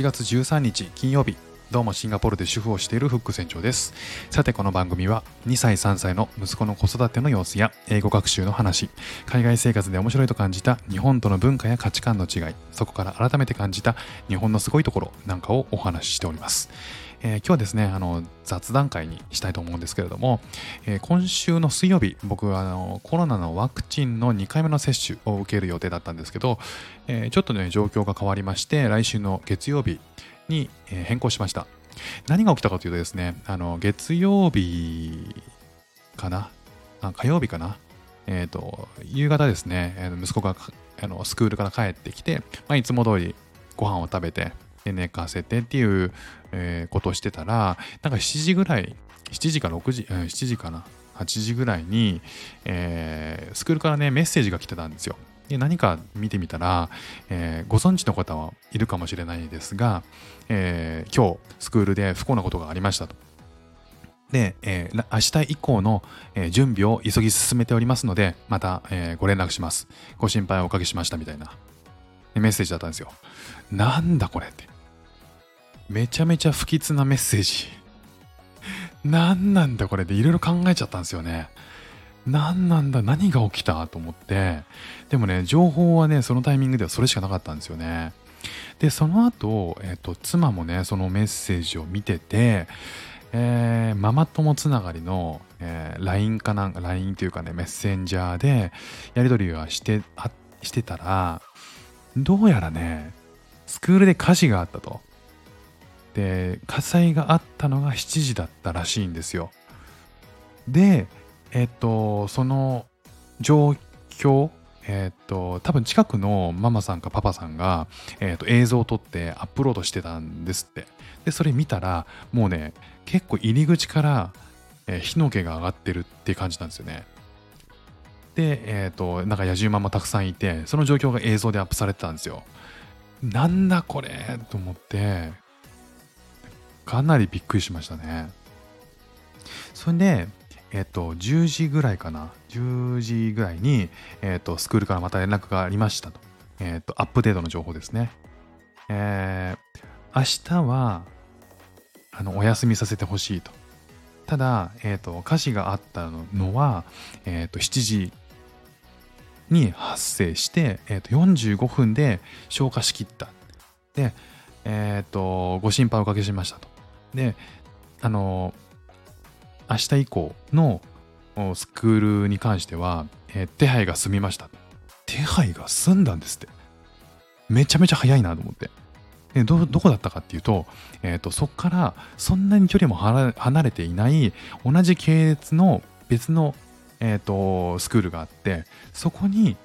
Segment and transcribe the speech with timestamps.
[0.00, 1.36] 8月13日金曜日。
[1.70, 3.92] どうもシンガポールで主婦をしているフック船長です。
[4.30, 8.88] さてこの番組は2歳3歳の息子の子育ての様子や英語学習の話
[9.26, 13.94] 海外生活で面白いと感じた日本との文化や価値観の違いそこから改めて感じた
[14.28, 16.70] 日本のすごいところなんかをお話ししております。
[17.22, 20.40] えー、今日はですねあの雑談会にしたいと思うんですけれども、
[20.86, 26.58] えー、今週の水曜日僕はあのコロナのワクチンの2回目の接種を受ける予定だったんですけど、
[27.08, 30.00] えー、ちょっとね状況が変わりまして来週の月曜日
[30.48, 31.66] に変更しました。
[32.28, 35.34] 何が起きたかというとですねあの月曜日
[36.16, 36.50] かな？
[37.02, 37.76] あ火曜日かな？
[38.26, 40.56] えっ、と夕方ですね息子が
[41.02, 43.34] あのスクールから帰ってきて、まあ、いつも通り
[43.76, 44.52] ご飯を食べて
[44.84, 46.12] で寝かせてっていう、
[46.52, 48.96] えー、ことをしてたら、なんか7時ぐらい、
[49.30, 50.84] 7時か6時、うん、7時かな、
[51.16, 52.20] 8時ぐらいに、
[52.64, 55.16] えー、スクールからね、メッセージが来てたんですよ。
[55.48, 56.88] で何か見てみたら、
[57.28, 60.04] えー、ご存知の方はいるかもしれないですが、
[60.48, 63.16] えー、今日スクールで不幸なことがありましたと。
[64.30, 66.04] で、えー、明日以降の、
[66.50, 69.88] 準備を急ぎ進めておりますので、また、え、ご連絡します。
[70.18, 71.50] ご心配をおかけしましたみたいな
[72.36, 73.10] メッセージだったんですよ。
[73.72, 74.69] なんだこれって。
[75.90, 77.66] めちゃめちゃ不吉なメッセージ。
[79.04, 81.48] 何なんだこれでいろいろ考えちゃったんですよね。
[82.28, 84.62] 何なんだ何が起きたと思って。
[85.08, 88.12] でもね、情報はね、そのタイミングではそれしかなかったんですよね。
[88.78, 92.68] で、その後、えっ、と、妻もね、そのメッセージを見てて、
[93.32, 98.70] えー、ママ友つながりの、えー、LINE かなんか、LINE というかね、メッセンジャーで
[99.14, 100.30] やり取りはしてあ
[100.62, 101.42] してたら、
[102.16, 103.12] どうやらね、
[103.66, 105.00] スクールで火事があったと。
[106.14, 109.50] で火災があったのが7時だったらしいんですよ。
[110.68, 111.06] で
[111.52, 112.86] えっとその
[113.40, 113.76] 状
[114.10, 114.50] 況
[114.86, 117.86] えっと多分近くのママさんかパパさんが、
[118.20, 120.86] えっと、映像を撮ってアップロードしてたんですって。
[121.24, 122.72] でそれ見たらもうね
[123.04, 124.32] 結構入り口から、
[124.86, 127.04] えー、火の気が上がってるって感じなんですよね。
[128.34, 132.42] でえっ、となんか野獣ママたくさんいてその状況が映像でアップされてたんですよ。
[133.22, 135.32] なんだこれと思って
[136.90, 138.30] かなりびっくりしましたね。
[139.74, 140.28] それで、
[140.72, 143.88] えっと、10時ぐらいかな、10時ぐらいに、
[144.22, 146.18] えっと、スクールからまた連絡がありましたと。
[146.58, 148.10] えっと、アップデートの情報ですね。
[148.88, 150.18] えー、
[150.52, 151.04] 明日は、
[152.10, 153.52] あの、お休みさせてほしいと。
[154.26, 156.82] ただ、えっと、火事があったのは、
[157.24, 158.12] えっと、7時
[159.48, 162.18] に発生して、えっと、45分で
[162.48, 163.28] 消火しきった。
[163.94, 164.12] で、
[164.64, 166.79] えっと、ご心配おかけしましたと。
[167.14, 167.36] で、
[168.00, 168.54] あの、
[169.68, 170.80] 明日以降の
[171.54, 174.48] スクールに関しては、えー、手配が済みました。
[175.06, 176.48] 手配が済んだんですって。
[177.48, 178.70] めちゃめちゃ早いなと思って。
[179.34, 180.66] でどどこだったかっていうと、
[181.02, 184.32] えーと、そこからそんなに距離も離れていない
[184.64, 186.54] 同じ系列の別の、
[186.98, 189.56] えーと、スクールがあってそこに、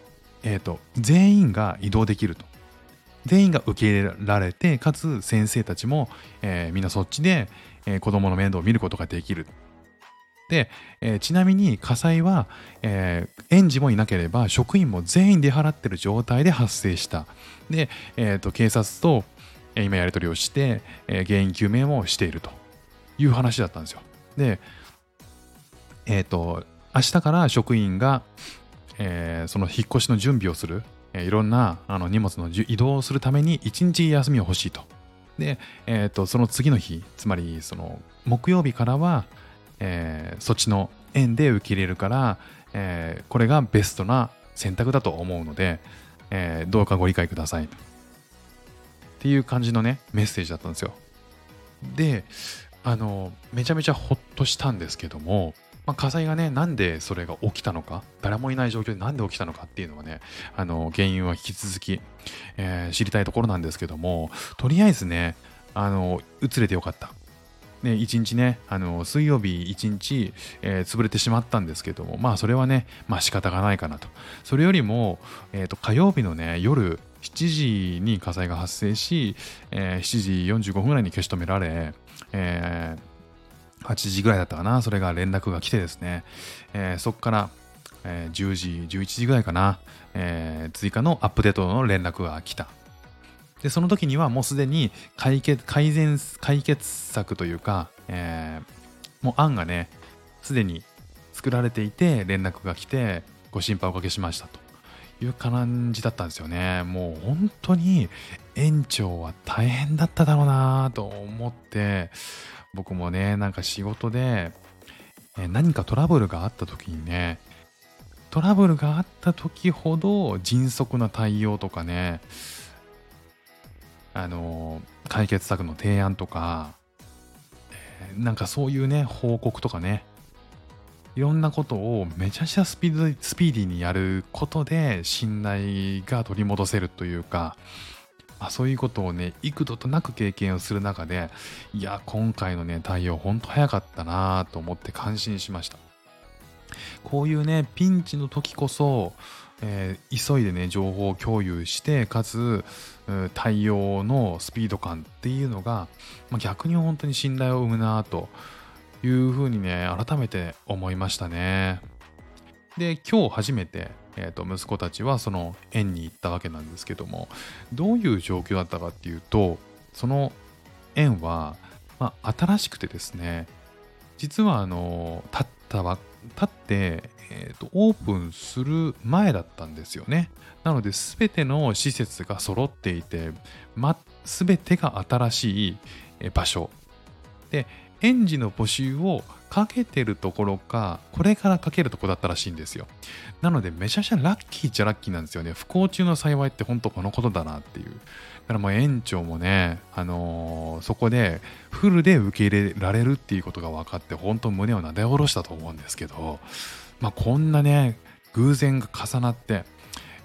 [0.44, 2.46] えーと全員が移動できると
[3.26, 6.10] 全員が受け入れられてかつ先生たちも、
[6.42, 7.48] えー、みんなそっちで、
[7.86, 9.48] えー、子供の面倒を見ることができる。
[10.48, 10.70] で、
[11.02, 12.46] えー、ちなみに火災は、
[12.84, 17.26] えー、園児もいなければ職員も全員出払ってる状態で発生した。
[17.70, 19.24] で、えーと、警察と、
[19.74, 22.52] えー、今やり取りをして、えー、原因究明もしていると
[23.18, 24.02] いう話だったんですよ。
[24.38, 24.60] で
[26.06, 28.22] えっ、ー、と明日から職員が、
[29.00, 30.84] えー、その引っ越しの準備をする。
[31.18, 34.82] えいろんなあの荷物の移動をするために1日休みを欲しいと。
[35.40, 39.26] で、えーと、その次の日、つまりその木曜日からは、
[39.80, 42.38] えー、そっちの園で受け入れるから、
[42.74, 45.80] えー、これがベストな選択だと思うので、
[46.32, 47.66] えー、どうかご理解ください。
[47.66, 47.68] っ
[49.20, 50.94] ていう感じのね、メッセージだったんですよ。
[51.96, 52.26] で、
[52.84, 55.54] あの、めちゃめちゃほっとしたんですけども、
[55.86, 60.20] まあ、火災がね、なんでそれが起きたのか、誰もいない状況でなんで起きたのかっていうのはね、
[60.56, 62.02] あの、原因は引き続き、
[62.58, 65.36] えー、知りたいところなんですけども、とりあえずね、
[65.74, 67.12] あの、移れてよかった。
[67.84, 70.34] ね、1日ね、あの水曜日1日、
[70.64, 74.08] えー、潰れてしまったんですけども、まあそれはね、まあ仕方がないかなと。
[74.44, 75.20] それよりも、
[75.54, 79.36] えー、と火曜日のね、夜7時に火災が発生し、
[79.70, 81.94] えー、7時45分ぐらいに消し止められ、
[82.34, 83.15] えー
[83.86, 86.24] 8時ぐらいだったかな、それが連絡が来てですね、
[86.74, 87.50] えー、そこから、
[88.04, 89.80] えー、10時、11時ぐらいかな、
[90.14, 92.68] えー、追加のアップデートの連絡が来た。
[93.62, 99.90] で、その時にはもうすでに解決、改善、解決策というか、えー、もう案がね、
[100.42, 100.84] すでに
[101.34, 104.60] 作られていて連絡が来て、ご心配おかけしましたと
[105.24, 106.84] いう感じだったんですよね。
[106.84, 108.10] もう本当に
[108.56, 112.12] 園長は大変だっただろうなと思って、
[112.76, 114.52] 僕もね、なんか仕事で
[115.38, 117.40] え何かトラブルがあった時にね、
[118.30, 122.22] トラブルがあった時ほど迅速な対応とかね、
[124.14, 126.74] あの、解決策の提案とか、
[128.18, 130.06] なんかそういうね、報告とかね、
[131.16, 137.58] いろんなことをめちゃくちゃスピードスピーディーにやることで信頼が取り戻せるというか、
[138.40, 141.30] あそういうことをね幾度となく経験をする中で
[141.74, 145.78] いや今回のね対応ほんと早かったなと思って感心しました
[147.04, 149.14] こういうねピンチの時こそ、
[149.62, 152.64] えー、急いでね情報を共有してかつ
[153.34, 155.88] 対応のスピード感っていうのが、
[156.30, 158.30] まあ、逆に本当に信頼を生むなと
[159.04, 161.82] いうふうにね、改めて思いましたね。
[162.78, 167.28] で、今日初めて、えー、と息子たちはその園に行ったわけなんですけども、
[167.74, 169.58] どういう状況だったかっていうと、
[169.94, 170.32] その
[170.96, 171.56] 園は、
[172.00, 173.48] まあ、新しくてですね、
[174.18, 175.98] 実はあの、立ったわ、
[176.36, 180.30] 立って、えーと、オープンする前だったんですよね。
[180.64, 183.32] なので、すべての施設が揃っていて、
[183.76, 185.78] ま、全てが新しい
[186.34, 186.70] 場所。
[187.52, 187.68] で、
[188.06, 192.88] 園児の募集をかけてるところか、これからかけるとこだったらしいんですよ。
[193.42, 195.54] なので、めちゃくちゃラッキーっちゃラッキーなんですよね。
[195.54, 197.86] 不幸中の幸いって本当このことだなっていう。
[197.86, 197.92] だ
[198.48, 201.42] からもう園長もね、あのー、そこで
[201.72, 206.40] フルで受け入れられるっていうことが分かって、本当胸をなで下ろしたと思うんですけど、
[207.00, 207.98] まあこんなね、
[208.34, 209.64] 偶然が重なって、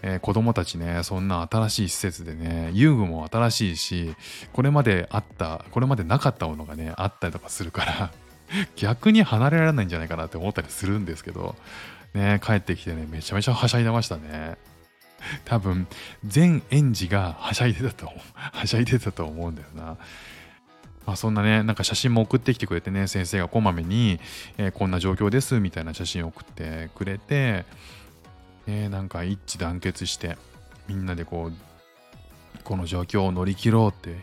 [0.03, 4.15] えー、子供たちね、そんな新しい施設でね、遊具も新しいし、
[4.53, 8.11] これまであった、これまでなかったものがね、あったりとかするから
[8.77, 11.57] 逆に離れられないんじゃないかなって思ったりするんですけど、
[12.15, 14.57] ね、帰ってきてね、めちゃめちゃはしゃいでましたね。
[15.45, 15.87] 多分、
[16.25, 19.97] 全園児がはしゃいでたと、 はしゃいでたと思うんだよな。
[21.07, 24.21] まあ、そんなね、なんか写真も送ってきてくれてね、先生がこまめに、
[24.59, 27.65] えー、こんな状況ですみたいな写真を送ってくれて、
[28.67, 30.37] ね、なんか一致団結して
[30.89, 31.53] みんなでこう
[32.63, 34.17] この状況を乗り切ろうって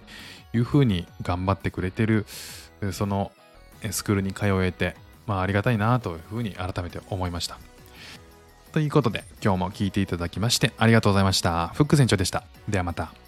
[0.56, 2.26] いうふうに頑張ってくれてる
[2.92, 3.32] その
[3.92, 4.96] スクールに通えて、
[5.26, 7.58] まあ、ありがたいなというふうに改めて思いました。
[8.72, 11.70] ということで今日も聴いていただきましてありがとうございました。
[11.70, 12.44] フック船長でした。
[12.70, 13.27] ではまた。